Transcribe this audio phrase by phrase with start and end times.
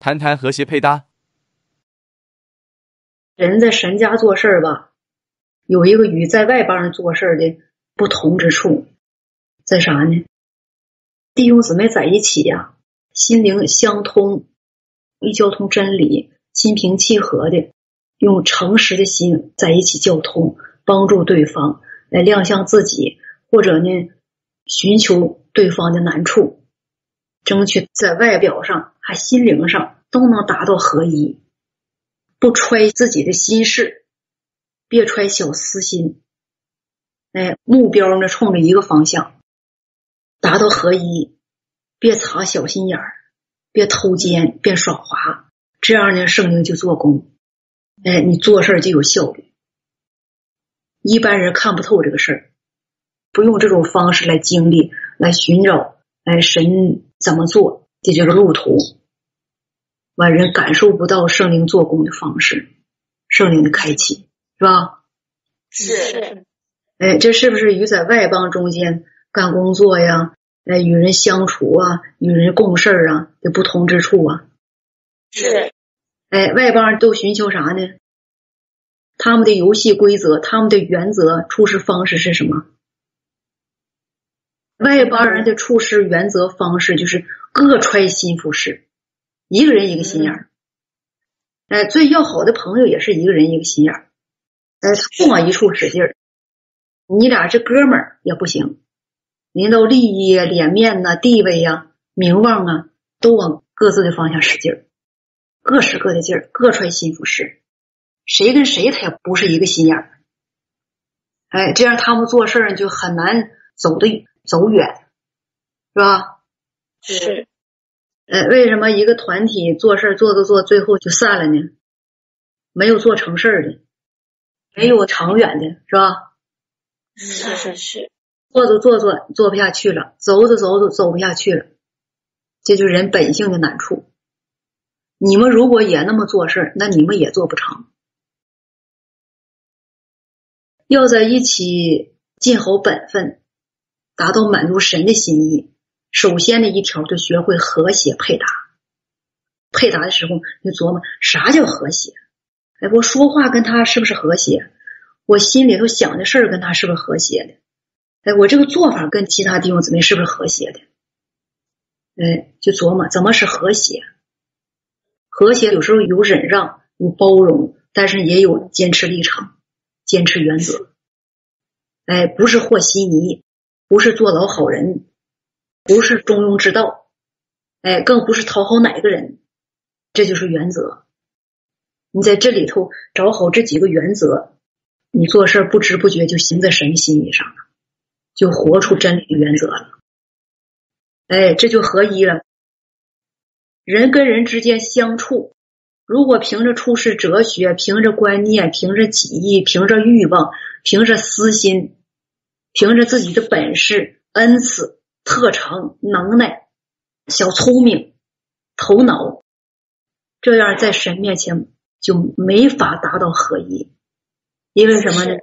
[0.00, 1.06] 谈谈和谐配搭。
[3.34, 4.92] 人在神家做事儿吧，
[5.66, 7.58] 有一个与在外帮人做事儿的
[7.96, 8.86] 不同之处，
[9.64, 10.24] 在啥呢？
[11.34, 12.76] 弟兄姊妹在一起呀，
[13.12, 14.46] 心灵相通，
[15.18, 17.72] 一交通真理，心平气和的，
[18.18, 23.18] 用诚实的心在一起交通，帮助对方来亮相自己，
[23.50, 24.10] 或者呢，
[24.64, 26.64] 寻求对方的难处，
[27.44, 31.40] 争取在外表上还心灵上都能达到合一，
[32.38, 34.04] 不揣自己的心事，
[34.86, 36.20] 别揣小私心，
[37.32, 39.40] 哎，目标呢冲着一个方向。
[40.42, 41.38] 达到合一，
[41.98, 43.14] 别藏小心眼儿，
[43.72, 47.30] 别偷奸，别耍滑，这样呢，圣灵就做工，
[48.04, 49.54] 哎，你做事就有效率。
[51.00, 52.52] 一般人看不透这个事儿，
[53.32, 58.97] 不用这种方式来经历，来寻找，哎，神怎么做的这个路途，
[60.18, 62.70] 完人感受不到圣灵做工的方式，
[63.28, 64.26] 圣灵的开启，
[64.58, 65.04] 是吧？
[65.70, 66.44] 是。
[66.98, 69.04] 哎，这是不是与在外邦中间？
[69.30, 74.46] 干工作呀，哎，与人相处啊，与人共事啊，的不同之处啊。
[75.30, 75.72] 是，
[76.30, 77.92] 哎，外邦人都寻求啥呢？
[79.18, 82.66] 他们的游戏规则，他们的原则，处事方式是什么？
[84.78, 88.87] 外邦人的处事原则方式就是各揣心腹事，
[89.48, 90.50] 一个人一个心眼儿。
[91.68, 94.10] 哎，最要好的朋友也是一个人一个心眼儿。
[94.80, 96.14] 哎，不往一处使劲儿，
[97.06, 98.80] 你俩这哥们儿也不行。
[99.52, 102.88] 您都利益、啊脸面呐、地位呀、名望啊，
[103.18, 104.86] 都往各自的方向使劲儿，
[105.62, 107.60] 各使各的劲儿，各揣心腹事，
[108.24, 110.20] 谁跟谁他也不是一个心眼儿。
[111.48, 114.86] 哎，这样他们做事儿就很难走的走远，
[115.94, 116.40] 是吧？
[117.00, 117.47] 是。
[118.30, 121.70] 呃，为什么一个团体做事做着做，最后就散了呢？
[122.72, 123.80] 没有做成事儿的，
[124.76, 126.34] 没有长远的，是吧？
[127.16, 128.10] 是是是。
[128.50, 131.66] 做着做着做不下去了，走着走着走不下去了，
[132.62, 134.12] 这就是人本性的难处。
[135.16, 137.90] 你们如果也那么做事那你们也做不长。
[140.86, 143.42] 要在一起尽好本分，
[144.16, 145.72] 达到满足神的心意。
[146.10, 148.46] 首先的一条就学会和谐配搭。
[149.70, 152.12] 配搭的时候，你琢磨啥叫和谐？
[152.80, 154.70] 哎，我说话跟他是不是和谐？
[155.26, 157.54] 我心里头想的事儿跟他是不是和谐的？
[158.22, 160.80] 哎，我这个做法跟其他弟兄姊妹是不是和谐的？
[162.16, 164.02] 哎，就琢磨怎么是和谐。
[165.28, 169.56] 和谐有时候有忍让，有包容，但是也有坚持立场、
[170.04, 170.90] 坚持原则。
[172.06, 173.44] 哎，不是和稀泥，
[173.86, 175.04] 不是做老好人，
[175.88, 177.08] 不是中庸之道，
[177.82, 179.38] 哎，更不是讨好哪个人。
[180.12, 181.04] 这就是原则。
[182.12, 184.52] 你在这里头找好这几个原则，
[185.10, 187.54] 你做事不知不觉就行在神心意上了。
[188.34, 189.98] 就活出真理的原则了，
[191.26, 192.44] 哎，这就合一了。
[193.82, 195.56] 人跟人之间相处，
[196.06, 200.52] 如果凭着处世哲学、凭着观念、凭着己意、凭着欲望、
[200.84, 201.96] 凭着私心、
[202.72, 206.68] 凭着自己的本事、恩赐、特长、能耐、
[207.26, 208.14] 小聪明、
[208.76, 209.42] 头脑，
[210.40, 211.68] 这样在神面前
[212.00, 213.92] 就没法达到合一，
[214.72, 215.38] 因为什么呢？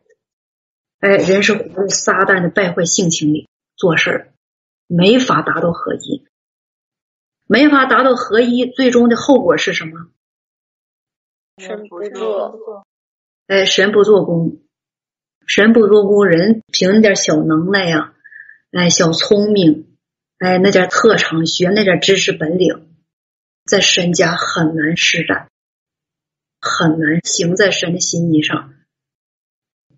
[0.99, 4.33] 哎，人是活在撒旦的败坏性情里做事儿，
[4.87, 6.25] 没法达到合一，
[7.45, 10.09] 没法达到合一，最终的后果是什么？
[11.57, 12.83] 神不做。
[13.47, 14.63] 哎，神不做工，
[15.45, 18.14] 神不做工，人凭那点小能耐呀，
[18.75, 19.95] 哎，小聪明，
[20.37, 22.89] 哎，那点特长，学那点知识本领，
[23.65, 25.49] 在神家很难施展，
[26.59, 28.73] 很难行在神的心意上。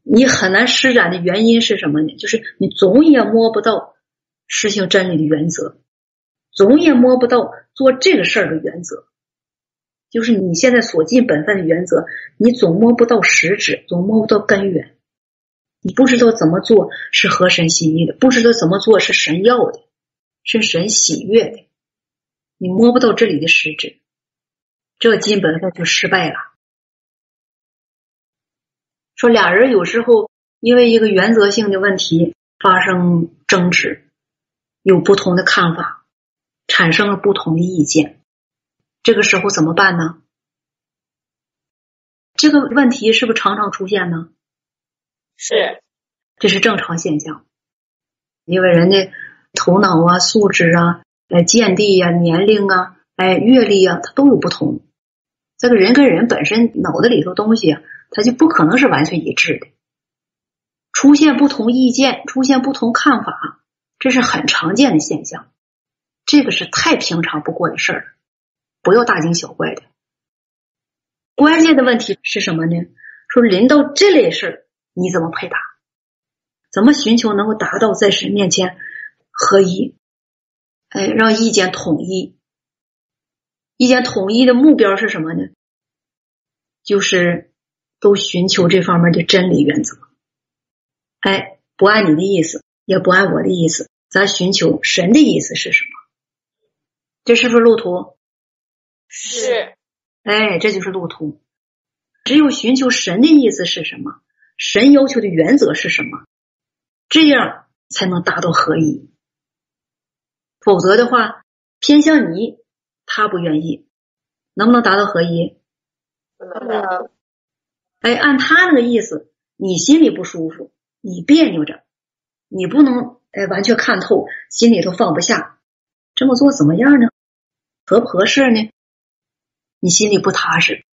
[0.03, 2.15] 你很难施展的原因是什么呢？
[2.17, 3.95] 就是你总也摸不到
[4.45, 5.79] 实行真理的原则，
[6.51, 9.07] 总也摸不到做这个事儿的原则。
[10.11, 12.05] 就是你现在所尽本分的原则，
[12.37, 14.96] 你总摸不到实质，总摸不到根源。
[15.81, 19.83] 你不知道怎么做是合神心意的，不知道怎么做是神要的，
[20.43, 21.67] 是神喜悦的。
[22.57, 23.99] 你摸不到这里的实质，
[24.97, 26.35] 这尽本分就失败了。
[29.15, 30.29] 说俩人有时候
[30.59, 34.09] 因为一个原则性的问题发生争执，
[34.81, 36.05] 有不同的看法，
[36.67, 38.21] 产生了不同的意见，
[39.03, 40.21] 这个时候怎么办呢？
[42.33, 44.29] 这个问题是不是常常出现呢？
[45.37, 45.81] 是，
[46.37, 47.45] 这是正常现象，
[48.43, 49.11] 因为人的
[49.53, 54.81] 头脑啊、素质啊、呃、见地呀、年龄啊、哎，阅历啊，它都有不同。
[55.57, 59.67] 这个人跟人本身脑子里头东西啊，它就不可能是完全一致的。
[60.91, 63.61] 出现不同意见，出现不同看法，
[63.99, 65.51] 这是很常见的现象。
[66.25, 68.15] 这个是太平常不过的事儿，
[68.81, 69.83] 不要大惊小怪的。
[71.35, 72.75] 关键的问题是什么呢？
[73.29, 74.66] 说临到这类事儿，
[74.99, 75.57] 你怎么配搭？
[76.71, 78.77] 怎么寻求能够达到在神面前
[79.31, 79.95] 合一？
[80.89, 82.37] 哎，让意见统一。
[83.77, 85.49] 意见统一的目标是什么呢？
[86.83, 87.53] 就是
[87.99, 89.97] 都寻求这方面的真理原则。
[91.19, 95.89] 哎，不按你的意思，也不按我的意思，咱寻求神的意思是什么？
[97.23, 98.17] 这是不是路途？
[99.07, 99.75] 是。
[100.23, 101.41] 哎，这就是路途。
[102.23, 104.21] 只有寻求神的意思是什么，
[104.57, 106.25] 神要求的原则是什么，
[107.09, 109.09] 这样才能达到合一。
[110.59, 111.43] 否则的话，
[111.79, 112.57] 偏向你，
[113.05, 113.87] 他不愿意，
[114.53, 115.57] 能不能达到合一？
[116.37, 117.09] 不能。
[118.01, 120.71] 哎，按他那个意思，你心里不舒服，
[121.01, 121.83] 你别扭着，
[122.47, 125.59] 你不能哎完全看透，心里头放不下，
[126.15, 127.07] 这么做怎么样呢？
[127.85, 128.71] 合不合适呢？
[129.79, 130.83] 你心里不踏实，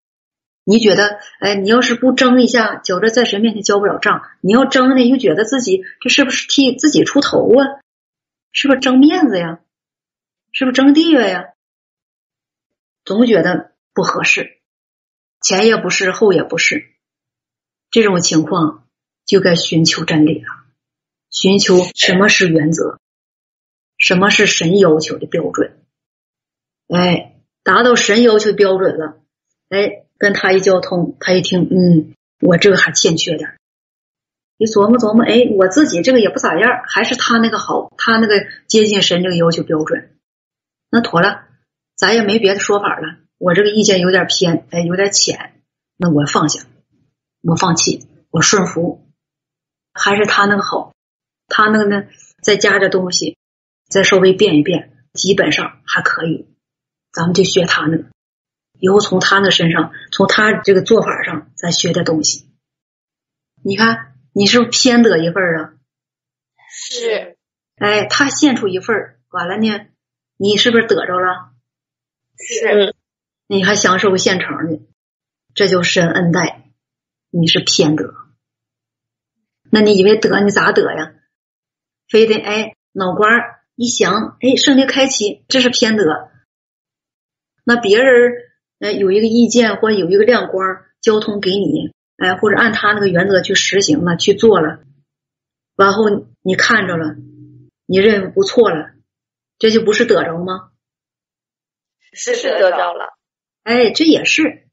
[0.64, 7.80] 你觉得，哎，你要是不争一下，觉着在神面前交不了账；你要争呢，又觉得自己这是不是替自己出头啊？
[8.50, 9.60] 是不是争面子呀？
[10.52, 11.48] 是不是争地位呀？
[13.04, 14.58] 总觉得不合适，
[15.42, 16.86] 前也不是，后也不是，
[17.90, 18.88] 这种情况
[19.26, 20.48] 就该寻求真理了，
[21.30, 22.98] 寻求什么是原则，
[23.98, 25.84] 什么是神要求的标准，
[26.88, 27.32] 哎。
[27.66, 29.22] 达到神要求标准了，
[29.70, 33.58] 哎，跟他一交通，他一听，嗯，我这个还欠缺点。
[34.56, 40.16] 你琢磨琢磨，哎，我自己这个也不咋样，还是他那个好，他那个接近神这个要求标准，
[40.90, 41.42] 那妥了，
[41.94, 43.18] 咱也没别的说法了。
[43.36, 45.60] 我这个意见有点偏，哎，有点浅，
[45.98, 46.64] 那我放下，
[47.42, 49.10] 我放弃，我顺服，
[49.92, 50.94] 还是他那个好，
[51.48, 52.04] 他那个呢，
[52.40, 53.36] 再加点东西，
[53.90, 56.46] 再稍微变一变，基本上还可以。
[57.12, 58.04] 咱们就学他那个，
[58.78, 62.50] 以后从他那身上，从他这个做法上，咱学点东西。
[63.62, 65.74] 你看，你是不是偏得一份啊？
[66.70, 67.36] 是。
[67.76, 69.86] 哎，他献出一份完了呢，
[70.36, 71.52] 你是不是得着了？
[72.36, 72.94] 是。
[73.46, 74.80] 你还享受现成的，
[75.54, 76.70] 这就深恩待。
[77.30, 78.14] 你是偏得，
[79.70, 81.14] 那你以为得你咋得呀？
[82.08, 83.28] 非得哎脑瓜
[83.74, 86.30] 一想，哎圣灵开启，这是偏得。
[87.64, 88.43] 那别人
[88.84, 94.80] 呃有一个意见或者有一个亮光交通给你，哎，或者按他那个原则去实行了去做了，
[95.74, 96.04] 然后
[96.42, 97.16] 你看着了，
[97.86, 98.90] 你认为不错了，
[99.58, 100.68] 这就不是得着吗？
[102.12, 103.16] 是是得着了，
[103.62, 104.68] 哎，这也是，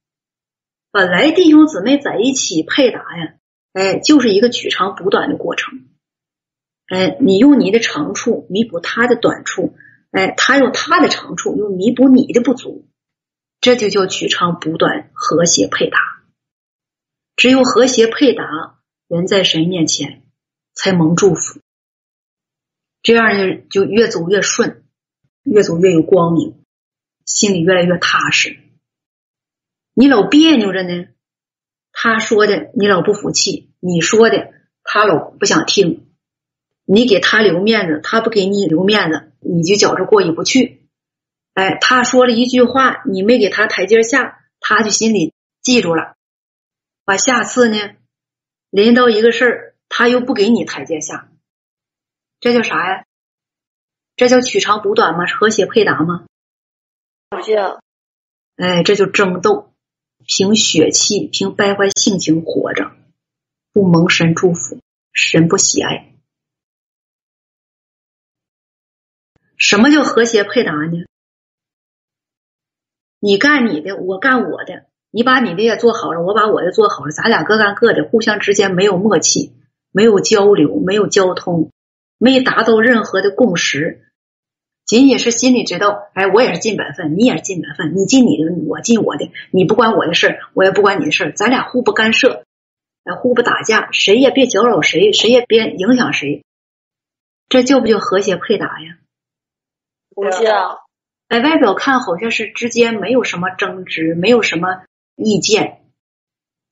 [0.92, 3.36] 本来弟兄姊妹在一起配搭呀，
[3.72, 5.88] 哎，就是一个取长补短的过程，
[6.88, 9.74] 哎，你用你的长处弥补他的短处。
[10.12, 12.90] 哎，他用他的长处，又弥补你的不足，
[13.62, 16.00] 这就叫取长补短，和谐配搭。
[17.36, 20.24] 只有和谐配搭，人在神面前
[20.74, 21.60] 才蒙祝福。
[23.04, 24.84] 这样呢，就越走越顺，
[25.44, 26.64] 越走越有光明，
[27.26, 28.58] 心里越来越踏实。
[29.94, 31.10] 你老别扭着呢，
[31.92, 36.08] 他说的你老不服气，你说的他老不想听。
[36.86, 40.81] 你给他留面子，他不给你留面子，你就觉着过意不去。
[41.54, 46.16] 哎，他说了一句话，你没给他台阶下，他就心里记住了。
[47.04, 47.96] 把下次呢，
[48.70, 51.30] 临到一个事儿，他又不给你台阶下，
[52.40, 53.06] 这叫啥呀？
[54.16, 55.26] 这叫取长补短吗？
[55.28, 56.26] 和谐配搭吗？
[57.30, 57.82] 不叫。
[58.56, 59.74] 哎，这就争斗，
[60.26, 62.92] 凭血气，凭败坏性情活着，
[63.74, 64.80] 不蒙神祝福，
[65.12, 66.14] 神不喜爱。
[69.58, 71.06] 什么叫和谐配搭呢？
[73.24, 79.54] 你干你的，我干我的，你把你的也做好了，我把我的做好了，咱俩各干各的，互相之间没有默契，
[79.92, 81.70] 没有交流，没有交通，
[82.18, 84.08] 没达到任何的共识，
[84.86, 92.44] 仅仅是心里知道，哎，我也是尽本分，你也是尽本分，你尽你的，我尽我的，你不管我的事儿，我也不管你的事儿，咱俩互不干涉，
[93.04, 96.44] 哎，互不打架，谁也别搅扰谁，谁也别影响谁，
[97.50, 98.98] 这就不叫和谐配搭呀？
[100.16, 100.80] 不叫，
[101.32, 104.84] 在，外表看好像是之间没有什么争执，没有什么
[105.16, 105.86] 意见，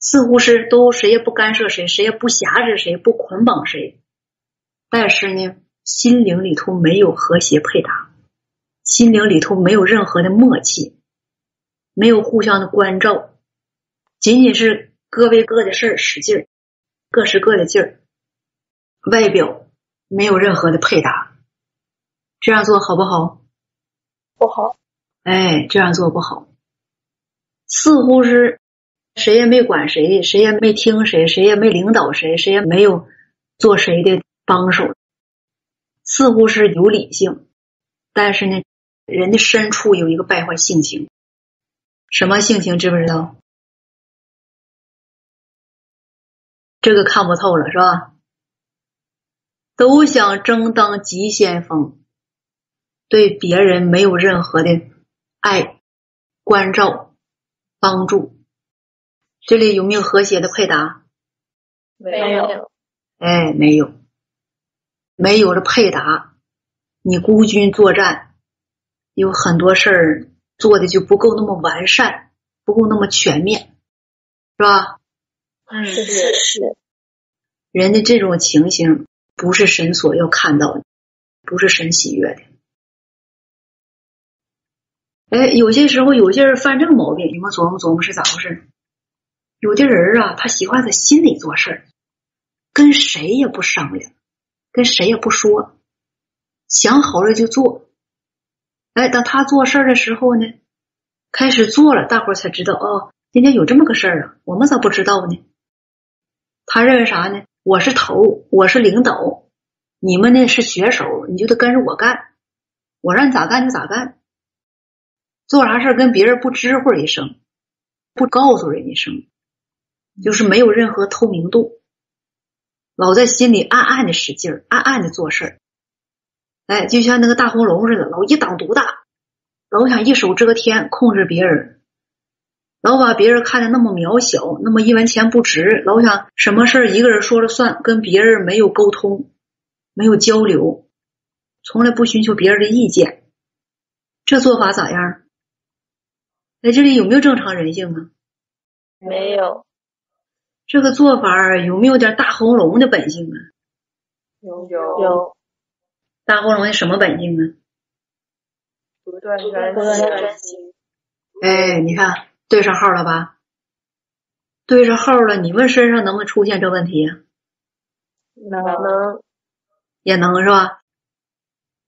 [0.01, 4.01] 似乎是都谁也不干涉谁，谁也不挟制谁，不捆绑谁。
[4.89, 8.11] 但是呢，心灵里头没有和谐配搭，
[8.83, 10.99] 心灵里头没有任何的默契，
[11.93, 13.29] 没有互相的关照，
[14.19, 16.47] 仅仅是各为各的事使劲儿，
[17.09, 18.01] 各使各的劲儿，
[19.09, 19.67] 外表
[20.09, 21.37] 没有任何的配搭，
[22.41, 23.39] 这样做好不好？
[24.39, 24.77] 不好。
[25.23, 26.47] 哎，这样做不好，
[27.67, 28.59] 似乎是
[29.15, 33.07] 谁也没管谁，谁也没听谁，谁也没领导谁，谁也没有
[33.57, 34.95] 做谁的帮手，
[36.03, 37.47] 似乎是有理性，
[38.13, 38.63] 但是呢，
[39.05, 41.09] 人的深处有一个败坏性情，
[42.09, 43.35] 什么性情知不知道？
[46.81, 48.15] 这个看不透了是吧？
[49.75, 51.98] 都想争当急先锋，
[53.09, 54.69] 对别人没有任何的。
[55.41, 55.79] 爱、
[56.43, 57.15] 关照、
[57.79, 58.37] 帮助，
[59.39, 61.05] 这里有没有和谐的配搭？
[61.97, 62.69] 没有。
[63.17, 63.93] 哎，没有，
[65.15, 66.35] 没有了配搭，
[67.01, 68.35] 你孤军作战，
[69.13, 72.31] 有很多事儿做的就不够那么完善，
[72.65, 73.77] 不够那么全面，
[74.57, 74.99] 是吧？
[75.65, 76.77] 嗯，是是是。
[77.71, 80.83] 人的这种情形，不是神所要看到的，
[81.43, 82.41] 不是神喜悦的。
[85.29, 88.67] 哎，有些时候有些人犯这个毛病，你们琢磨琢磨是咋回事？
[89.59, 91.83] 有的人啊，他喜欢在心里做事，
[92.73, 94.11] 跟谁也不商量，
[94.71, 95.77] 跟谁也不说，
[96.67, 97.89] 想好了就做。
[98.93, 100.53] 哎，等他做事的时候呢，
[101.31, 105.45] 开始做了，大伙才知道哦，今天有这么个事儿啊，我们咋不知道呢？
[106.65, 107.43] 他认为啥呢？
[107.61, 109.43] 我是头，我是领导，
[109.99, 112.29] 你们呢是学手，你就得跟着我干，
[113.01, 114.18] 我让你咋干就咋干。
[115.49, 117.39] 做啥事跟别人不知会一声，
[118.13, 119.25] 不告诉人一声，
[120.23, 121.81] 就是没有任何透明度，
[122.95, 125.59] 老在心里暗暗的使劲，暗暗的做事儿。
[126.67, 128.99] 哎，就像那个大红龙似的，老一党独大，
[129.71, 131.81] 老想一手遮天，控制别人，
[132.79, 139.31] 老把别人看得那么渺小，那么一文钱不值，老想什么事儿一个人说了算，跟别人没有沟通，
[139.95, 140.87] 没有交流，
[141.63, 143.23] 从来不寻求别人的意见，
[144.25, 145.23] 这做法咋样？
[146.61, 148.09] 在这里有没有正常人性啊？
[148.99, 149.65] 没有。
[150.67, 153.37] 这个做法有没有点大红龙的本性啊？
[154.41, 155.35] 有有有。
[156.25, 157.55] 大红龙的什么本性呢？
[159.03, 160.73] 不断专心。
[161.41, 163.37] 哎，你看对上号了吧？
[164.67, 167.17] 对上号了，你们身上能不能出现这问题啊？
[168.35, 169.23] 能能。
[170.03, 170.81] 也能是吧？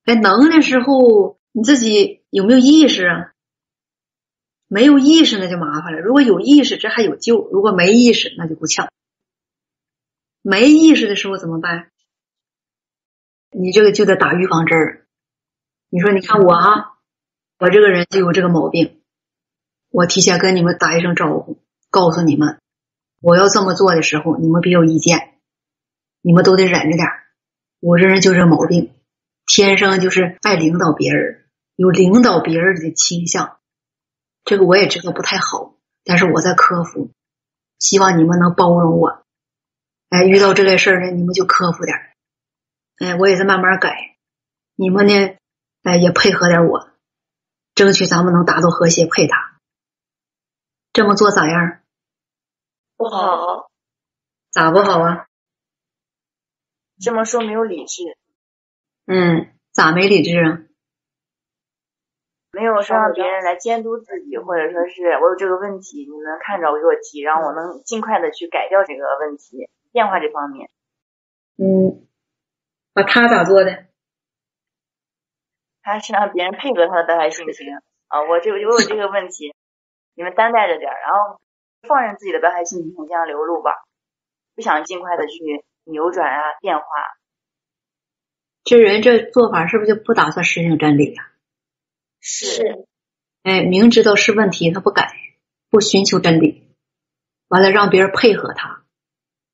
[0.06, 3.31] 哎，能的时候你自己有没有意识啊？
[4.74, 6.00] 没有意识那就麻烦了。
[6.00, 8.90] 如果有意识，这还有救；如果没意识，那就不呛。
[10.42, 11.92] 没意识的时候怎么办？
[13.52, 15.06] 你这个就得打预防针儿。
[15.90, 16.94] 你说，你看我啊，
[17.60, 19.02] 我这个人就有这个毛病。
[19.90, 21.60] 我提前跟你们打一声招呼，
[21.90, 22.62] 告诉你们，
[23.20, 25.34] 我要这么做的时候，你们别有意见，
[26.22, 27.10] 你们都得忍着点
[27.82, 28.94] 我这人就这毛病，
[29.46, 31.44] 天生就是爱领导别人，
[31.76, 33.58] 有领导别人的倾向。
[34.44, 37.12] 这个我也知道不太好，但是我在克服，
[37.80, 39.24] 希望你们能包容我。
[40.10, 41.98] 哎，遇到这类事儿呢，你们就克服点
[42.98, 44.18] 哎，我也在慢慢改，
[44.76, 45.38] 你们呢，
[45.84, 46.90] 哎，也配合点我，
[47.76, 49.60] 争取咱们能达到和谐配搭。
[50.94, 51.80] 这么做咋样？
[52.98, 53.70] 不好。
[54.52, 55.28] 咋不好啊？
[57.00, 58.18] 这么说没有理智。
[59.06, 60.60] 嗯，咋没理智啊？
[62.54, 70.70] 没有说让别人来监督自己，或者说是我有这个问题，你们看着我给我提，然后我能尽快的去改掉这个问题，变化这方面。
[71.58, 72.08] 嗯，
[72.94, 73.86] 啊，他咋做的？
[75.82, 77.64] 他是让别人配合他的表达信息
[78.08, 79.56] 啊，我这我有这个问题，
[80.16, 81.40] 你们担待着点，然后
[81.88, 83.72] 放任自己的表达信息这样流露吧，
[84.56, 86.86] 不想尽快的去扭转啊变化。
[88.64, 91.31] 这人这做法是不是就不打算实行真理呀？
[92.24, 92.86] 是，
[93.42, 95.12] 哎，明知道是问题，他不改，
[95.72, 96.64] 不寻求真理，
[97.48, 98.86] 完了让别人配合他，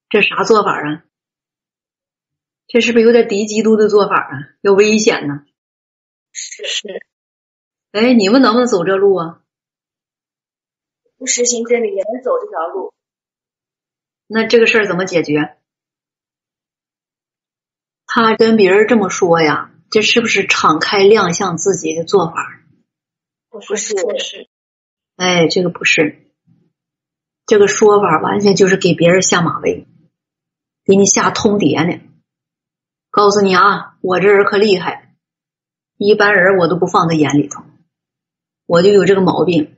[0.09, 1.05] 这啥做法啊？
[2.67, 4.49] 这是不是有点敌基督的做法啊？
[4.59, 5.45] 有危险呢？
[6.33, 7.07] 是是，
[7.93, 9.41] 哎，你们能不能走这路啊？
[11.17, 12.93] 不实行真理也能走这条路。
[14.27, 15.57] 那这个事儿怎么解决？
[18.05, 19.71] 他跟别人这么说呀？
[19.89, 22.56] 这是不是敞开亮相自己的做法？
[23.59, 24.47] 不是，不是。
[25.15, 26.31] 哎，这个不是，
[27.45, 29.87] 这个说法完全就是给别人下马威，
[30.85, 31.99] 给你下通牒呢。
[33.09, 35.15] 告诉你啊，我这人可厉害，
[35.97, 37.63] 一般人我都不放在眼里头，
[38.65, 39.73] 我就有这个毛病。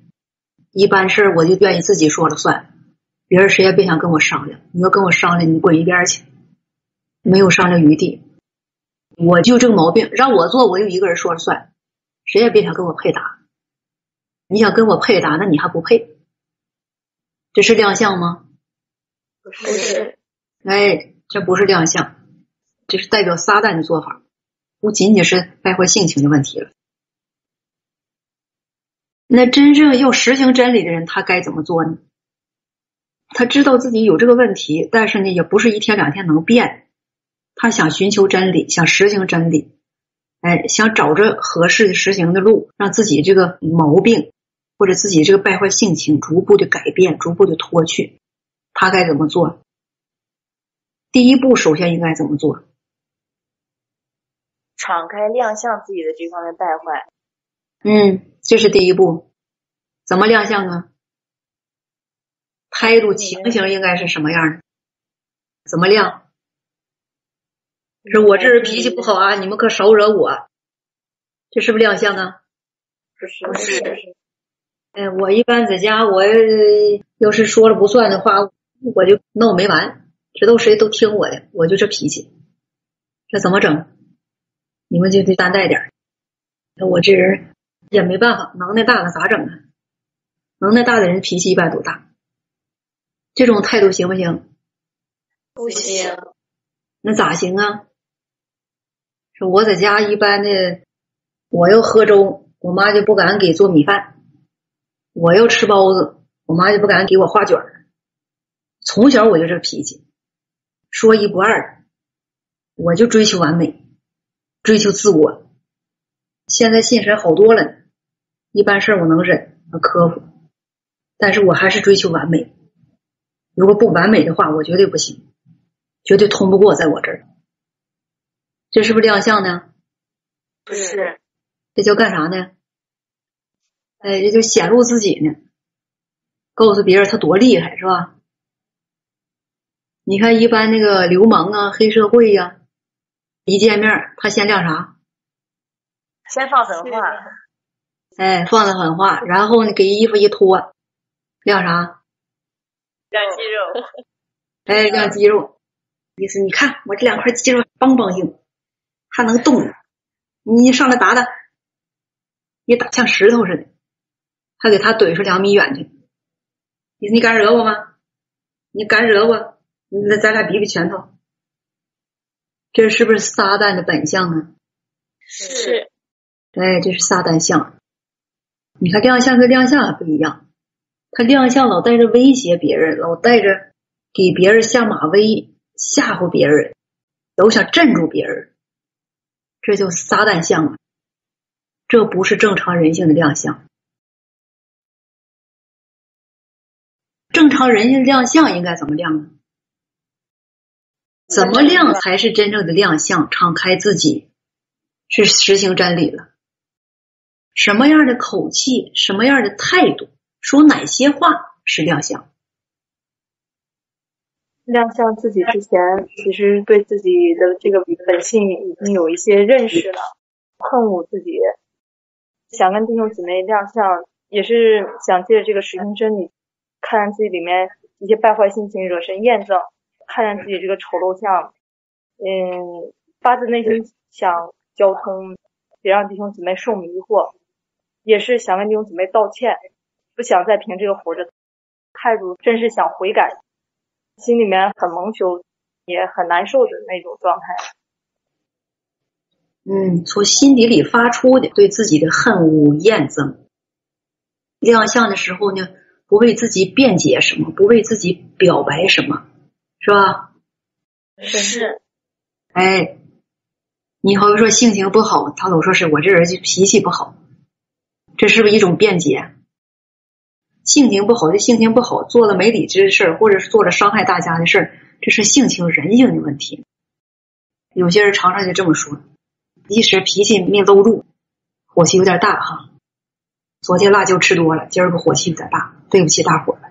[0.72, 2.74] 一般事儿我就愿意自己说了算，
[3.28, 4.60] 别人谁也别想跟我商量。
[4.72, 6.26] 你要跟我商量，你滚一边去，
[7.22, 8.24] 没有商量余地。
[9.18, 11.74] 我就这个毛病，让我做我就一个人说了算，
[12.24, 13.29] 谁也别想跟我配搭。
[14.52, 16.18] 你想跟我配搭，那你还不配。
[17.54, 18.48] 这是亮相吗？
[19.44, 20.18] 不是。
[20.64, 22.16] 哎，这不是亮相，
[22.88, 24.24] 这是代表撒旦的做法，
[24.80, 26.72] 不仅仅是败坏性情的问题了。
[29.28, 32.00] 那真正要实行真理的人，他该怎么做呢？
[33.28, 36.88] 他知道自己有这个问题，但是呢，也不是一天两天能变。
[37.54, 39.78] 他想寻求真理，想实行真理，
[40.42, 44.32] 哎，想找着合适的实行的路，让自己这个毛病
[44.80, 48.22] 或者自己这个败坏性情逐步的改变，逐步的脱去。
[48.74, 49.60] 他该怎么做？
[51.12, 52.64] 第一步，首先应该怎么做？
[54.78, 57.10] 敞开亮相自己的这方面败坏。
[57.84, 59.34] 嗯，这是第一步。
[60.06, 60.90] 怎么亮相啊？
[62.70, 64.62] 态度、情形应该是什么样的？
[65.70, 66.32] 怎么亮？
[68.10, 70.48] 是我这人脾气不好啊，你们可少惹我。
[71.52, 72.42] 这是不是亮相啊？
[73.20, 74.16] 不是，不是。
[75.00, 76.26] 哎，我一般在家，我
[77.20, 78.52] 要是说了不算的话，
[78.94, 80.12] 我就闹没完。
[80.34, 82.34] 知道谁都听我的，我就这脾气。
[83.30, 83.88] 这怎么整？
[84.90, 85.94] 你们就得担待点
[86.86, 87.56] 我这人。
[87.92, 89.60] 也没办法，能耐大了咋整啊？
[90.60, 92.12] 能耐大的人脾气一般都大，
[93.34, 94.50] 这种态度行不行？
[95.54, 96.18] 不行。
[97.00, 97.86] 那咋行啊？
[99.32, 100.82] 说我在家一般的，
[101.48, 104.19] 我要喝粥，我妈就不敢给做米饭；
[105.20, 107.88] 我要吃包子，我妈就不敢给我画卷儿。
[108.80, 110.08] 从小我就这脾气，
[110.90, 111.84] 说一不二，
[112.76, 113.86] 我就追求完美，
[114.64, 115.52] 追求自我。
[116.48, 117.80] 现在心神好多了。
[118.54, 120.22] 一般事儿我能忍，能克服，
[121.18, 122.56] 但是我还是追求完美。
[123.54, 125.34] 如果不完美的话，我绝对不行，
[126.06, 127.28] 绝对通不过在我这儿。
[128.72, 129.74] 这是不是亮相呢？
[130.64, 131.20] 不是，
[131.76, 132.52] 这叫干啥呢？
[134.00, 135.36] 哎，这就显露自己呢，
[136.54, 138.16] 告诉别人他多厉害，是吧？
[140.04, 142.60] 你看，一般那个流氓啊、黑社会呀，
[143.46, 144.96] 一见面他先亮啥？
[146.30, 147.00] 先放狠话。
[148.18, 150.74] 哎，放的狠话，然后呢，给衣服一脱，
[151.44, 152.02] 亮啥？
[153.10, 154.06] 亮肌肉。
[154.66, 155.60] 哎，亮肌肉，
[156.16, 158.40] 意思你看我这两块肌肉梆梆硬，
[159.10, 159.74] 还能动，
[160.44, 161.28] 你上来打打，
[162.66, 163.68] 你打像石头似的，
[164.60, 165.90] 还给他怼出两米远去。
[167.00, 167.96] 你你敢惹我吗？
[168.72, 169.58] 你敢惹我？
[169.90, 171.10] 那咱俩比比拳头。
[172.72, 174.54] 这是不是撒旦的本相呢？
[175.22, 175.90] 是。
[176.52, 177.80] 哎，这是撒旦相。
[178.80, 180.48] 你看亮相跟亮相还不一样，
[181.12, 183.72] 他亮相老带着威胁别人，老带着
[184.14, 186.76] 给别人下马威，吓唬别人，
[187.36, 188.54] 都想镇住别人，
[189.62, 190.78] 这就撒旦相了！
[191.88, 193.69] 这不是正常人性的亮相。
[197.50, 199.32] 正常人性亮相应该怎么亮呢？
[201.28, 203.28] 怎么亮才是真正的亮相？
[203.32, 204.30] 敞开自己，
[205.08, 206.30] 是实行真理了。
[207.56, 210.10] 什么样的口气，什么样的态度，
[210.40, 212.30] 说哪些话是亮相？
[214.64, 215.80] 亮相自己之前，
[216.18, 220.00] 其实对自己的这个本性已经有一些认识了，
[220.60, 221.32] 恨恶自己，
[222.52, 226.30] 想跟弟兄姊妹亮相，也是想借这个实行真理，
[226.82, 229.60] 看见自己里面一些败坏心情，惹神验证，
[230.08, 231.54] 看见自己这个丑陋相，
[232.18, 235.38] 嗯，发自内心想交通，
[235.82, 237.34] 别让弟兄姊妹受迷惑。
[238.04, 239.58] 也是想跟弟兄姊妹道歉，
[240.16, 241.30] 不想再凭这个活着，
[241.94, 243.42] 态度真是想悔改，
[244.18, 245.44] 心里面很蒙羞，
[245.86, 247.56] 也很难受的那种状态。
[249.66, 253.38] 嗯，从心底里发出的对自己的恨恶、厌憎。
[254.60, 255.68] 亮相的时候呢，
[256.10, 259.28] 不为自己辩解什么，不为自己表白什么，
[259.80, 260.32] 是吧？
[261.22, 261.82] 是。
[262.52, 262.98] 哎，
[264.02, 267.14] 你好比说性情不好，他总说是我这人就脾气不好。
[268.18, 269.36] 这是不是一种辩解？
[270.64, 276.66] 性情不好就性情不好，做了没理智的事儿，或者是做了伤害大家的事儿，这是性情人性的问题。
[277.76, 279.00] 有些人常常就这么说，
[279.68, 281.06] 一时脾气没搂住，
[281.68, 282.70] 火气有点大哈。
[283.62, 286.62] 昨天辣椒吃多了，今儿个火气有点大，对不起大伙了。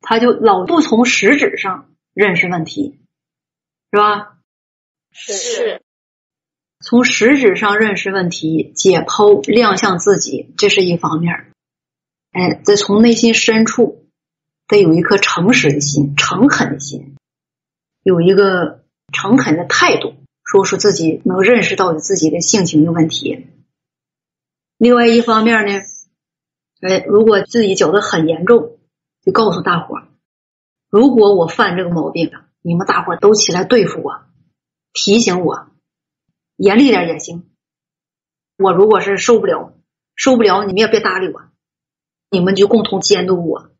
[0.00, 3.00] 他就老不从实质上认识问题，
[3.90, 4.38] 是吧？
[5.10, 5.80] 是。
[6.80, 11.50] 从实质上认识问题、解剖、亮相自己，这是一方面。
[12.32, 14.06] 哎，再从内心深处，
[14.66, 17.16] 得有一颗诚实的心、诚恳的心，
[18.02, 23.46] 有一个诚恳的态度，说出自己能认识到自己的性情的问题。
[24.76, 25.80] 另外一方面呢，
[26.80, 28.78] 哎，如果自己觉得很严重，
[29.22, 30.08] 就告诉大伙儿：
[30.90, 34.22] 如果我犯这个毛病了，你们大伙儿都起来对付我，
[34.92, 35.68] 提醒我，
[36.56, 37.50] 严厉点也行。
[38.56, 39.72] 我如果是受不了，
[40.14, 41.42] 受不了，你们也别搭理我。
[42.30, 43.70] 你们就共同监督我。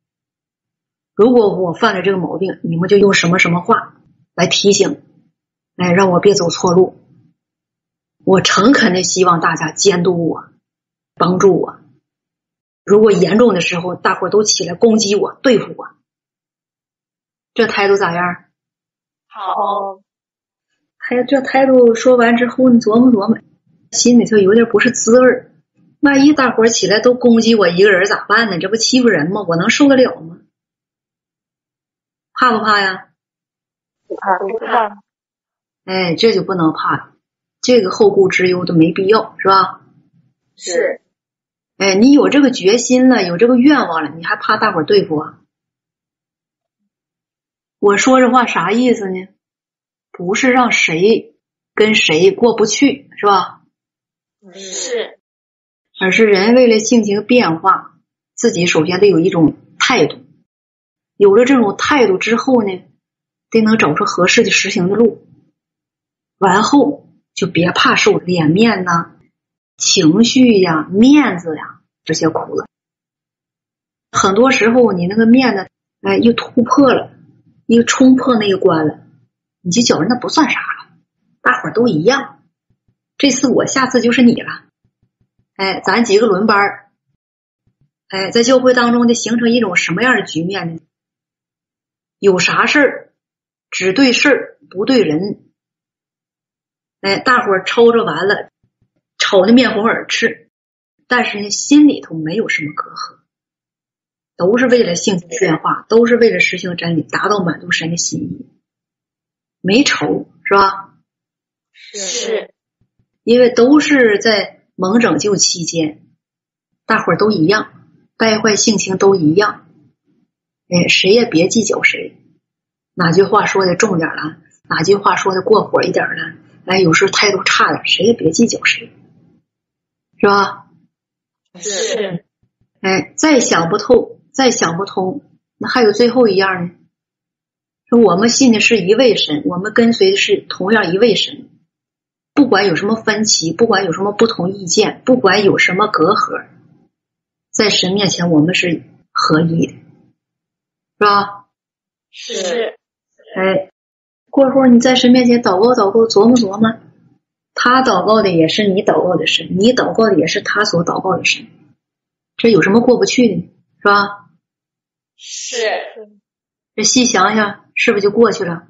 [1.14, 3.96] 如果我犯了这个毛病，你们就用什么什么话
[4.34, 5.02] 来提醒，
[5.76, 6.96] 哎，让我别走错路。
[8.24, 10.46] 我诚恳的希望大家监督我，
[11.14, 11.73] 帮助我。
[12.84, 15.88] 如果严重的时候，大伙都起来攻击我，对付我。
[17.54, 18.44] 这态度咋样？
[19.26, 20.00] 好。
[20.96, 23.38] 还这态度说完之后，你琢磨琢磨，
[23.90, 25.50] 心里头有点不是滋味。
[26.00, 28.58] 万一大伙起来都攻击我一个人咋办呢？
[28.58, 29.42] 这不欺负人吗？
[29.48, 30.38] 我能受得了吗？
[32.32, 33.08] 怕不怕呀？
[34.06, 35.02] 不怕，不怕。
[35.84, 37.12] 哎，这就不能怕了，
[37.60, 39.82] 这个后顾之忧都没必要，是吧？
[40.56, 41.00] 是。
[41.76, 45.40] 哎，你有这个决心了，有这个愿望了，你还怕大伙对付啊？
[47.78, 49.28] 我说这话啥意思呢？
[50.12, 51.34] 不是让谁
[51.74, 53.62] 跟谁过不去，是吧？
[54.54, 55.18] 是。
[56.00, 57.98] 而是人为了性情变化，
[58.34, 60.24] 自己首先得有一种态度。
[61.16, 62.82] 有了这种态度之后呢，
[63.50, 65.26] 得能找出合适的实行的路。
[66.38, 69.13] 完后就别怕受脸面呐、
[69.76, 72.66] 情绪呀、面子呀这些苦了。
[74.12, 75.68] 很多时候你那个面子
[76.02, 77.10] 哎又突破了，
[77.66, 79.00] 又冲破那一关了，
[79.60, 80.96] 你就觉着那不算啥了，
[81.40, 82.42] 大伙儿都一样。
[83.16, 84.64] 这次我，下次就是你了。
[85.56, 86.90] 哎，咱几个轮班儿，
[88.08, 90.80] 哎，在教会当中就形成一种什么样的局面呢？
[92.18, 93.12] 有啥事儿
[93.70, 95.44] 只对事儿不对人，
[97.00, 98.50] 哎，大伙儿抽着完了，
[99.34, 100.48] 吵得面红耳赤，
[101.08, 103.18] 但是呢，心里头没有什么隔阂，
[104.36, 108.46] 都是为了性情变化，都是为了实行真理，达到满足神的心意，
[109.60, 110.94] 没仇是吧？
[111.72, 112.54] 是，
[113.24, 114.60] 因为都是在。
[114.76, 116.02] 蒙拯救期间，
[116.84, 119.68] 大伙儿都一样，败坏性情都一样。
[120.68, 122.16] 哎，谁也别计较谁，
[122.92, 126.34] 哪句话说的重点了，哪句话说的过火一点了，
[126.66, 128.90] 哎，有时候态度差点，谁也别计较谁，
[130.24, 130.70] 是吧？
[131.60, 132.24] 是。
[132.80, 135.20] 哎，再想不透，再想不通，
[135.58, 136.70] 那还有最后一样呢。
[137.90, 141.50] 说我们信的是一位神，我们跟随的是同样一位神。
[142.32, 146.46] 不管有什么分歧，不管有什么不同意见，不管有什么隔阂，
[147.52, 148.82] 在神面前我们是
[149.12, 151.44] 合一的，是吧？
[152.10, 152.78] 是。
[153.36, 153.70] 哎，
[154.30, 156.80] 过会儿你在神面前祷告祷告，琢磨琢磨，
[157.54, 161.46] 他祷告的也是你祷告的神，你祷告的也是他所祷告的神，
[162.36, 163.34] 这有什么过不去的，
[163.78, 164.30] 是吧？
[165.16, 165.60] 是。
[166.74, 168.66] 这细想想，是不是就过去了？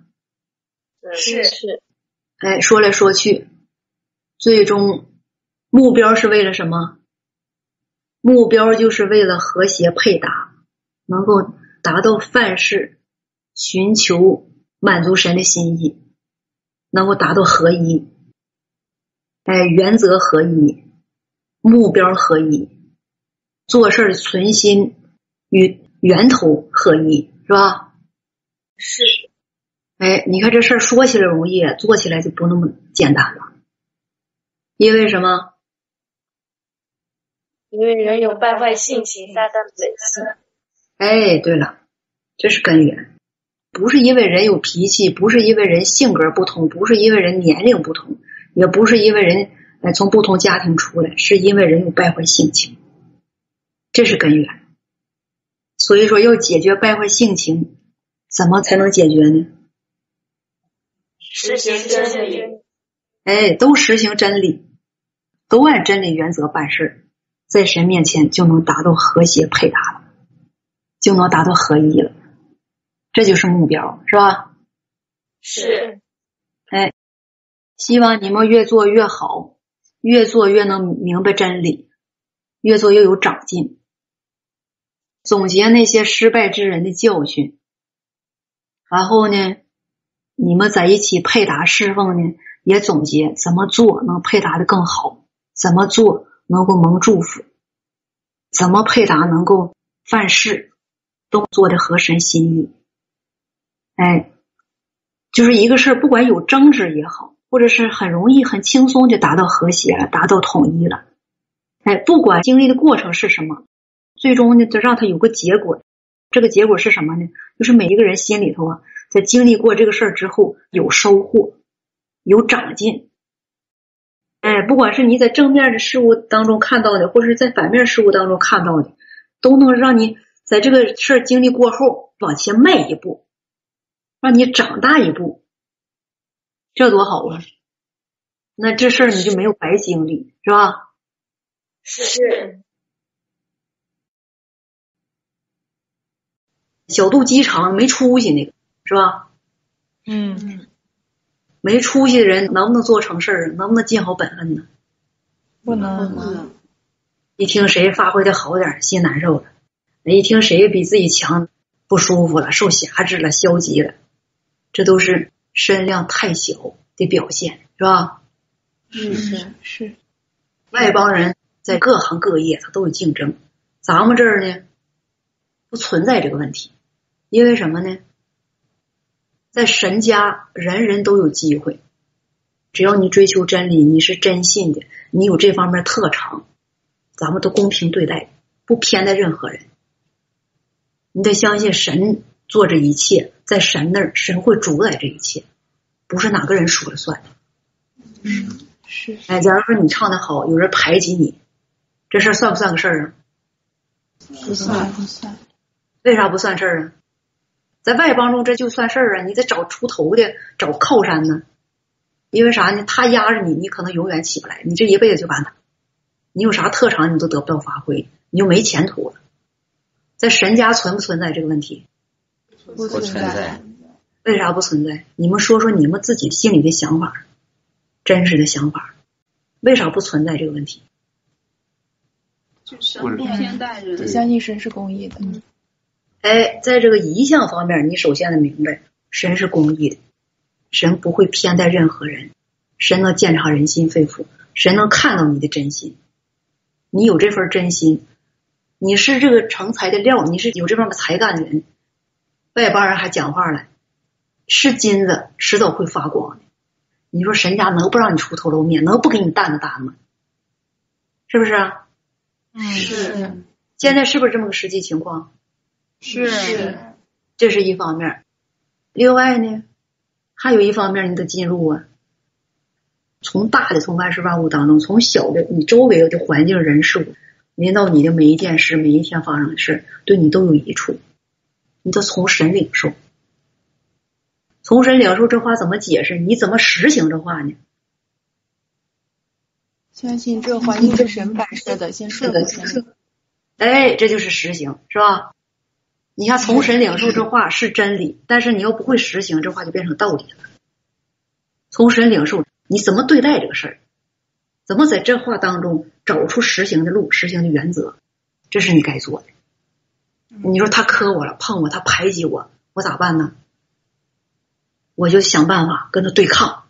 [1.14, 1.82] 是是。
[2.36, 3.48] 哎，说来说去。
[4.36, 5.06] 最终
[5.70, 6.98] 目标是为了什么？
[8.20, 10.54] 目标就是为了和谐配搭，
[11.06, 13.00] 能够达到范式，
[13.54, 15.98] 寻求满足神的心意，
[16.90, 18.08] 能够达到合一。
[19.44, 20.84] 哎，原则合一，
[21.60, 22.68] 目标合一，
[23.66, 24.96] 做事存心
[25.50, 27.94] 与源头合一，是吧？
[28.76, 29.02] 是。
[29.98, 33.52] 哎，你看这事儿说起来容易，做起来就不那么简单了。
[34.76, 35.52] 因为什么？
[37.68, 40.24] 因为人有败坏性情、撒旦本性。
[40.96, 41.80] 哎，对了，
[42.38, 43.14] 这是根源，
[43.72, 48.16] 不是因为人有脾气，不是因为人性格不同，不是因为人年龄不同，
[48.54, 49.50] 也不是因为人
[49.82, 52.78] 哎从不同家庭出来，是因为人有败坏性情，
[53.92, 54.62] 这是根源。
[55.76, 57.76] 所以说，要解决败坏性情，
[58.34, 59.46] 怎么才能解决呢？
[61.18, 62.40] 实行真理。
[63.24, 64.64] 哎，都实行真理，
[65.48, 67.08] 都按真理原则办事，
[67.46, 70.04] 在神面前就能达到和谐配搭了，
[71.00, 72.12] 就能达到合一了，
[73.12, 74.56] 这就是目标，是吧？
[75.42, 76.00] 是。
[77.76, 79.56] 希望你们越做越好，
[80.00, 81.90] 越做越能明白真理，
[82.60, 83.80] 越做越有长进，
[85.22, 87.58] 总结那些失败之人的教训，
[88.88, 89.56] 然后呢，
[90.34, 92.34] 你们在一起配搭侍奉呢。
[92.66, 97.44] 也总结怎么做能配搭的更好，怎么做能够蒙祝福，
[98.50, 100.72] 怎么配搭能够犯事，
[101.28, 102.74] 都做的合神心意。
[103.96, 104.32] 哎，
[105.30, 111.04] 就是一个事儿，不管有争执也好，或者是很容易、很轻松就达到和谐了，达到统一了。
[111.84, 113.62] 哎，不管经历的过程是什么，
[114.16, 115.80] 最终呢，就让他有个结果。
[116.32, 117.28] 这个结果是什么呢？
[117.56, 121.52] 就是每一个人心里头啊，在经历过这个事儿之后，有收获，
[122.24, 123.08] 有长进。
[124.40, 128.90] 哎，不管是你在正面的事物当中看到的，或者是在反面事物当中看到的，
[129.40, 133.24] 都能让你在这个事儿经历过后往前迈一步，
[134.20, 135.43] 让你长大一步，
[136.74, 137.42] 这多好啊！
[138.56, 140.90] 那这事儿你就没有白经历，是吧？
[141.82, 142.60] 是。
[146.88, 148.52] 小肚鸡肠没出息那个
[148.84, 149.30] 是吧？
[150.06, 150.66] 嗯，
[151.60, 153.52] 没出息的人能不能做成事儿？
[153.54, 154.66] 能不能尽好本分呢？
[155.64, 156.52] 不能。
[157.36, 159.44] 一听谁发挥的好点，心难受了；
[160.04, 161.48] 一听谁比自己强，
[161.88, 163.94] 不舒服了，受辖制了，消极了，
[164.72, 168.20] 这都是身量太小的表现，是吧？
[168.90, 169.94] 是是是。
[170.70, 173.36] 外邦人在各行各业他都有竞争，
[173.80, 174.64] 咱们这儿呢
[175.70, 176.72] 不存在这个问题。
[177.30, 177.98] 因为什么呢？
[179.50, 181.78] 在神家，人人都有机会，
[182.72, 186.46] 只要你追求真理，你是真信的，你有这方面特长，
[187.14, 188.30] 咱们都公平对待，
[188.64, 189.66] 不偏待任何人。
[191.12, 195.42] 你得相信神做这一切，在神那儿，神会主宰这一切，
[196.06, 197.20] 不是哪个人说了算。
[198.22, 199.18] 嗯，是。
[199.26, 201.36] 哎，假如说你唱的好，有人排挤你，
[202.08, 203.12] 这事儿算不算个事儿啊？
[204.46, 205.36] 不算，不算。
[206.04, 206.92] 为啥不算事儿啊？
[207.82, 209.24] 在外邦中，这就算事儿啊！
[209.24, 211.42] 你得找出头的，找靠山呢。
[212.30, 212.84] 因为啥呢？
[212.86, 215.54] 他压着你，你可能永远起不来，你这一辈子就完了。
[216.32, 219.16] 你有啥特长，你都得不到发挥，你就没前途了。
[220.14, 221.88] 在神家存不存在这个问题？
[222.76, 223.60] 不存在。
[224.24, 225.04] 为啥不存在？
[225.16, 227.26] 你们说说你们自己心里的想法，
[228.04, 228.94] 真实的想法，
[229.60, 230.80] 为啥不存在这个问题？
[232.64, 235.16] 就神不偏待人，相信神是公义的。
[236.22, 239.98] 哎，在这个一项方面，你首先得明白，神是公义的，
[240.70, 242.30] 神不会偏待任何人，
[242.78, 245.98] 神能鉴察人心肺腑，神能看到你的真心，
[246.88, 248.06] 你有这份真心，
[248.78, 251.62] 你是这个成才的料，你是有这方面才干的人，
[252.54, 253.64] 外邦人还讲话了，
[254.46, 256.44] 是金子迟早会发光的，
[257.10, 259.94] 你说神家能不让你出头露面，能不给你担个担吗？
[261.26, 261.72] 是不是？
[262.72, 263.42] 是。
[263.76, 265.32] 现在是不是这么个实际情况？
[266.00, 266.78] 是，
[267.36, 268.22] 这是一方面。
[268.92, 269.64] 另外呢，
[270.34, 271.84] 还有一方面，你得进入啊，
[273.20, 277.14] 从大的从万事万物当中，从小的你周围的环境、人事物，
[277.56, 281.00] 连到你的每一件事、每一天发生的事，对你都有益处。
[281.84, 282.94] 你得从神领受，
[284.62, 286.18] 从神领受这话怎么解释？
[286.18, 287.54] 你怎么实行这话呢？
[289.92, 292.86] 相信这环境是神摆设的，先顺着先。
[293.58, 295.32] 哎，这就是实行，是吧？
[296.14, 300.38] 你看，从神领受这话是真理，但是你要不会实行，这话就变成道理了。
[301.68, 303.78] 从神领受，你怎么对待这个事儿？
[304.64, 307.98] 怎么在这话当中找出实行的路、实行的原则？
[308.48, 309.26] 这是你该做的。
[310.42, 313.32] 你说他磕我了、碰我、他排挤我，我咋办呢？
[314.94, 316.64] 我就想办法跟他对抗，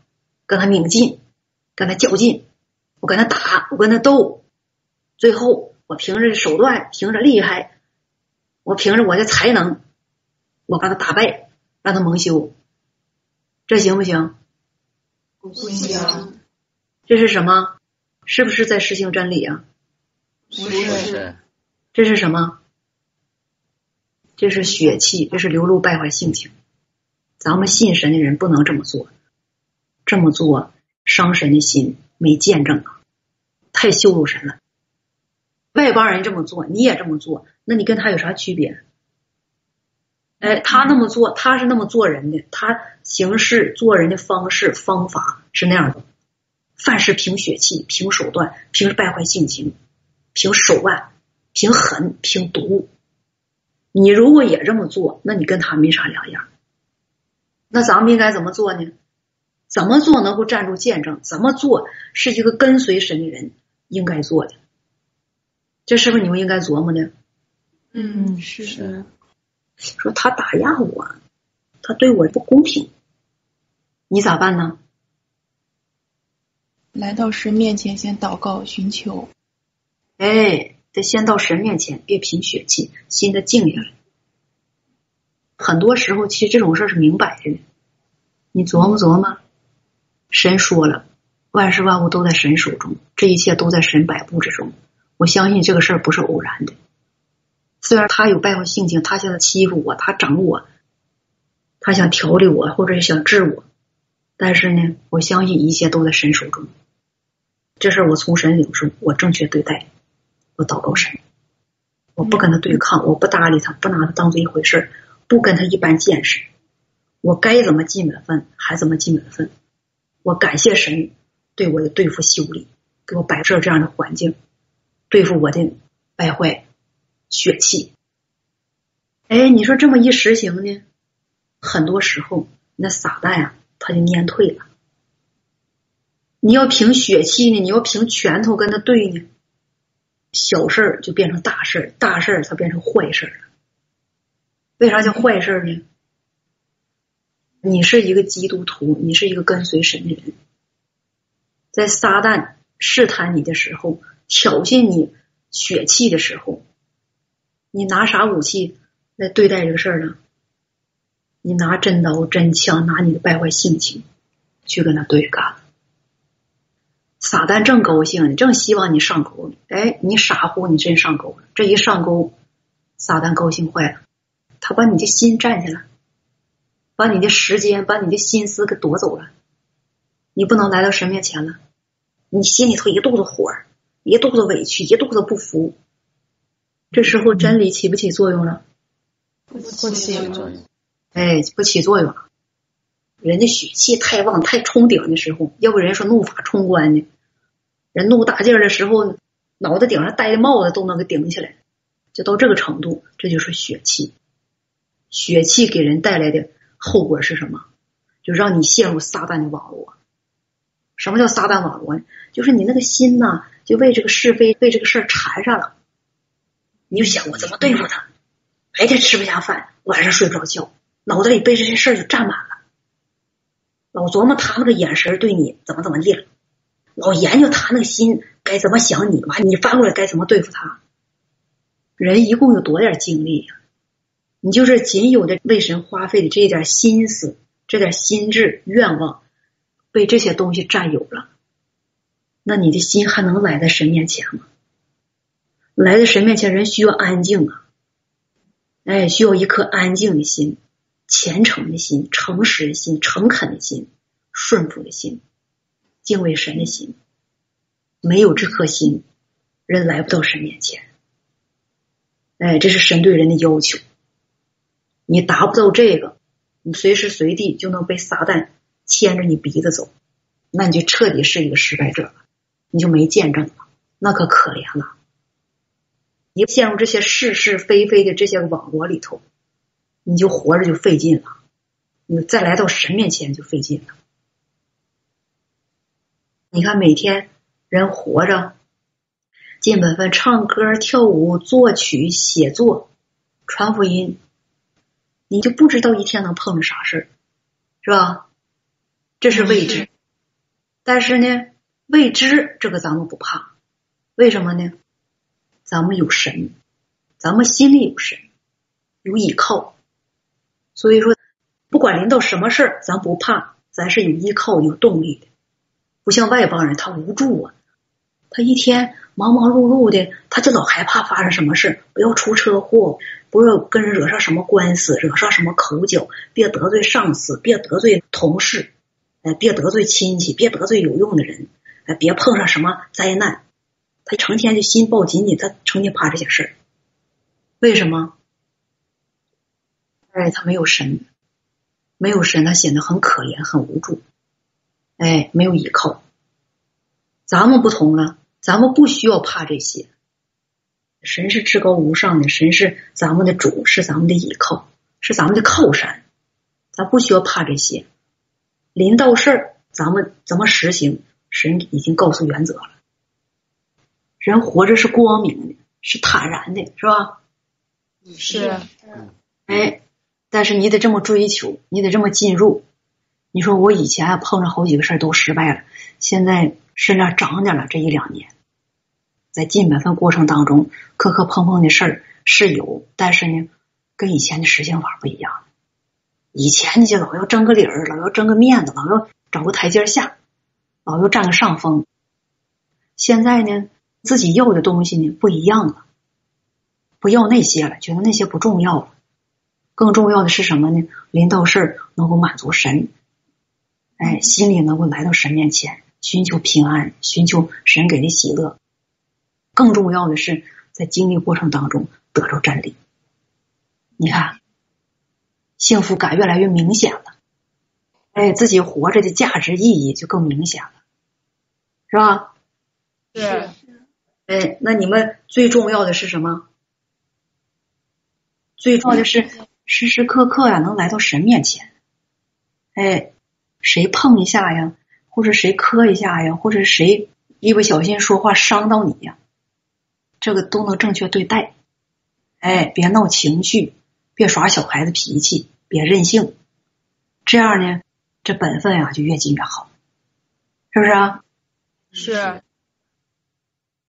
[0.46, 1.20] 跟他拧劲，
[1.74, 2.46] 跟他较劲，
[3.00, 4.44] 我跟他打，我跟他斗，
[5.16, 7.78] 最后我凭着手段，凭着厉害。
[8.62, 9.82] 我凭着我的才能，
[10.64, 11.50] 我把他打败，
[11.82, 12.54] 让他蒙羞，
[13.66, 14.34] 这行不行？
[15.38, 16.40] 不行。
[17.06, 17.76] 这是什么？
[18.24, 19.64] 是不是在实行真理啊？
[20.48, 21.36] 不是。
[21.92, 22.58] 这是什么？
[24.36, 26.50] 这是血气，这是流露败坏性情。
[27.38, 29.08] 咱们信神的人不能这么做，
[30.06, 30.72] 这么做
[31.04, 33.00] 伤神的心，没见证啊，
[33.72, 34.56] 太羞辱神了。
[35.72, 38.80] 外邦人这么做，你也这么做，那你跟他有啥区别？
[40.38, 46.02] 哎，他那么做，他是那么做人的，他行事做人的方式方法是那样的，
[46.76, 49.74] 凡事凭血气，凭手段，凭败坏性情，
[50.32, 51.10] 凭手腕，
[51.52, 52.88] 凭狠，凭毒。
[53.96, 56.48] 你如果也这么做，那你跟他没啥两样。
[57.68, 58.90] 那咱们应该怎么做呢？
[59.68, 61.20] 怎么做能够站住见证？
[61.22, 63.52] 怎么做是一个跟随神的人
[63.86, 64.54] 应该做的？
[65.86, 67.12] 这是不是你们应该琢磨的？
[67.92, 69.04] 嗯，是。
[69.76, 71.14] 说他打压我，
[71.82, 72.90] 他对我不公平，
[74.08, 74.76] 你咋办呢？
[76.90, 79.28] 来到神面前，先祷告寻求。
[80.16, 83.90] 哎，得先到神面前，别凭血气，心得静下来。
[85.58, 87.58] 很多时候，其实这种事儿是明摆着的。
[88.52, 89.38] 你琢磨琢磨，
[90.30, 91.04] 神说了，
[91.50, 94.72] 万事万物都在神手中，这一切都在神摆布之中。
[95.16, 96.74] 我相信这个事儿不是偶然的。
[97.80, 100.64] 虽然他有败坏性情，他现在欺负我，他整我，
[101.80, 103.64] 他想调理我，或者是想治我，
[104.36, 106.68] 但是呢，我相信一切都在神手中。
[107.80, 109.88] 这事我从神领受，我正确对待，
[110.56, 111.20] 我祷告神，
[112.14, 114.90] 我不跟他对抗，我不搭理他，不拿他当做一回事
[115.26, 116.44] 不跟他一般见识。
[117.20, 119.50] 我该怎么尽本分还怎么尽本分。
[120.22, 121.10] 我感谢神
[121.54, 122.68] 对我的对付修理，
[123.06, 124.34] 给我摆设这样的环境，
[125.08, 125.72] 对付我的
[126.16, 126.64] 败坏
[127.30, 127.92] 血气。
[129.28, 130.82] 哎，你说这么一实行呢，
[131.60, 134.66] 很多时候那撒旦呀，他就蔫退了。
[136.40, 139.22] 你要凭血气呢，你要凭拳头跟他对呢，
[140.34, 143.44] 小事儿就变成大事儿，大事儿它变成坏事儿了。
[144.76, 145.82] 为啥叫坏事儿呢？
[147.60, 150.34] 你是一个基督徒，你是一个跟随神的人，
[151.70, 155.14] 在撒旦试探你的时候，挑衅你
[155.50, 156.62] 血气的时候，
[157.70, 158.76] 你拿啥武器
[159.16, 160.18] 来对待这个事儿呢？
[161.40, 164.02] 你拿真刀真枪，拿你的败坏性情
[164.66, 165.56] 去跟他对干。
[167.24, 169.56] 撒旦正高兴呢，正希望你上钩呢。
[169.68, 171.36] 哎，你傻乎，你真上钩了。
[171.54, 172.34] 这一上钩，
[172.98, 174.00] 撒旦高兴坏了，
[174.60, 175.84] 他把你的心占下了。
[176.96, 179.30] 把你的时间，把你的心思给夺走了，
[180.34, 181.54] 你不能来到神面前了。
[182.28, 183.52] 你心里头一肚子火，
[184.02, 185.74] 一肚子委屈，一肚子不服。
[186.92, 188.62] 这时候真理起不起作用了？
[189.46, 190.62] 不起作用。
[191.14, 192.26] 哎，不起作用了。
[193.18, 197.06] 人的血气太旺、太冲顶的时候，要不人说怒发冲冠呢？
[197.94, 199.16] 人怒大劲儿的时候，
[199.56, 201.54] 脑袋顶上戴的帽子都能给顶起来，
[202.12, 204.12] 就到这个程度，这就是血气。
[205.10, 206.48] 血气给人带来的。
[206.76, 207.64] 后果是什么？
[208.22, 209.94] 就让你陷入撒旦的网络。
[210.96, 212.02] 什么叫撒旦网络呢？
[212.32, 215.74] 就是你那个心呐，就为这个是非、为这个事儿缠上了。
[216.88, 218.06] 你就想我怎么对付他，
[218.76, 220.72] 白天吃不下饭，晚上睡不着觉，
[221.04, 222.58] 脑子里被这些事儿就占满了。
[223.92, 226.26] 老琢磨他那个眼神对你怎么怎么地了，
[226.94, 230.80] 老研究他那个心该怎么想你，完你翻过来该怎么对付他。
[231.96, 233.54] 人一共有多点精力呀？
[234.40, 239.22] 你就是仅有的为神花费的这一点心思、这点心智、愿望，
[239.90, 241.30] 被这些东西占有了，
[242.42, 244.46] 那你的心还能来在神面前吗？
[245.74, 247.64] 来在神面前，人需要安静啊，
[248.84, 250.58] 哎，需要一颗安静的心、
[251.08, 253.88] 虔诚的心、诚实的心、诚恳的心、
[254.30, 255.20] 顺服的心、
[256.04, 256.94] 敬畏神的心。
[258.00, 259.02] 没有这颗心，
[259.66, 260.82] 人来不到神面前。
[262.36, 263.78] 哎，这是神对人的要求。
[265.06, 266.18] 你达不到这个，
[266.62, 268.48] 你随时随地就能被撒旦
[268.84, 269.90] 牵着你鼻子走，
[270.50, 272.14] 那你就彻底是一个失败者了，
[272.70, 273.54] 你就没见证了，
[273.98, 274.92] 那可可怜了。
[276.34, 279.22] 你陷入这些是是非非的这些网络里头，
[280.02, 281.38] 你就活着就费劲了，
[282.06, 283.94] 你再来到神面前就费劲了。
[286.54, 287.30] 你看每天
[287.68, 288.54] 人活着，
[289.58, 292.88] 尽本分，唱歌、跳舞、作曲、写作、
[293.44, 294.20] 传福音。
[295.26, 297.06] 你就不知道一天能碰着啥事儿，
[297.82, 298.28] 是吧？
[299.18, 299.88] 这是未知。
[300.84, 301.46] 但是呢，
[301.86, 303.50] 未知这个咱们不怕，
[304.14, 304.74] 为什么呢？
[305.64, 306.54] 咱们有神，
[307.18, 308.20] 咱们心里有神，
[309.02, 309.74] 有依靠。
[310.72, 311.16] 所以说，
[311.68, 315.26] 不管临到什么事儿，咱不怕，咱是有依靠、有动力的。
[316.04, 317.54] 不像外邦人，他无助啊，
[318.30, 318.94] 他一天。
[319.16, 322.98] 忙忙碌碌的，他就老害怕发生什么事不要出车祸，
[323.30, 328.72] 不要跟人惹上什么官司，惹上什么口角，别得罪上司，别得罪同事，
[329.22, 331.46] 哎，别得罪亲戚，别得罪有用的人，
[331.84, 333.42] 哎，别碰上什么灾难。
[334.04, 336.50] 他成天就心抱紧紧，他成天怕这些事儿。
[337.60, 338.14] 为什么？
[340.10, 341.06] 哎，他没有神，
[341.98, 344.02] 没有神，他显得很可怜，很无助，
[344.96, 346.02] 哎，没有依靠。
[347.24, 348.18] 咱们不同了。
[348.40, 349.88] 咱们不需要怕这些，
[351.00, 354.68] 神是至高无上的，神是咱们的主，是咱们的依靠，
[355.00, 356.04] 是咱们的靠山，
[356.70, 357.86] 咱不需要怕这些。
[358.74, 361.02] 临到事儿，咱们怎么实行？
[361.30, 362.70] 神已经告诉原则了。
[364.18, 367.20] 人活着是光明的，是坦然的，是吧？
[368.14, 368.60] 是。
[369.46, 369.80] 哎，
[370.28, 372.62] 但是你得这么追求，你得这么进入。
[373.36, 375.62] 你说我以前碰着好几个事儿都失败了，
[375.98, 378.28] 现在是那长点了这一两年，
[379.32, 383.48] 在进本分过程当中，磕磕碰碰的事儿是有，但是呢，
[383.96, 385.32] 跟以前的实行法不一样。
[386.30, 390.14] 以前你就老要争个理儿，老要争个面子，老要找个台阶下，
[390.84, 391.84] 老要占个上风。
[392.94, 393.64] 现在呢，
[394.02, 395.84] 自己要的东西呢不一样了，
[397.00, 398.90] 不要那些了，觉得那些不重要了。
[399.74, 400.86] 更重要的是什么呢？
[401.10, 402.90] 临到事儿能够满足神，
[403.96, 408.58] 哎，心里能够来到神面前，寻求平安，寻求神给的喜乐。
[409.54, 412.76] 更重要的是，在经历过程当中得着真理。
[413.96, 414.40] 你看。
[415.56, 417.04] 幸福感越来越明显了，
[418.12, 420.72] 哎，自己活着的价值意义就更明显了，
[421.86, 422.34] 是吧？
[423.14, 423.48] 是。
[424.26, 426.48] 哎，那你们最重要的是什么？
[428.56, 429.30] 最重要的是
[429.64, 431.72] 时时刻刻呀，能来到神面前。
[432.74, 433.12] 哎，
[433.64, 434.74] 谁碰一下呀，
[435.08, 437.08] 或者谁磕一下呀，或者谁
[437.40, 439.18] 一不小心说话伤到你呀，
[440.20, 441.54] 这个都能正确对待。
[442.38, 443.72] 哎，别闹情绪。
[444.16, 446.36] 别耍小孩子脾气，别任性，
[447.24, 447.80] 这样呢，
[448.22, 449.68] 这本分啊就越近越好，
[450.70, 451.24] 是不是啊？
[451.90, 452.42] 是。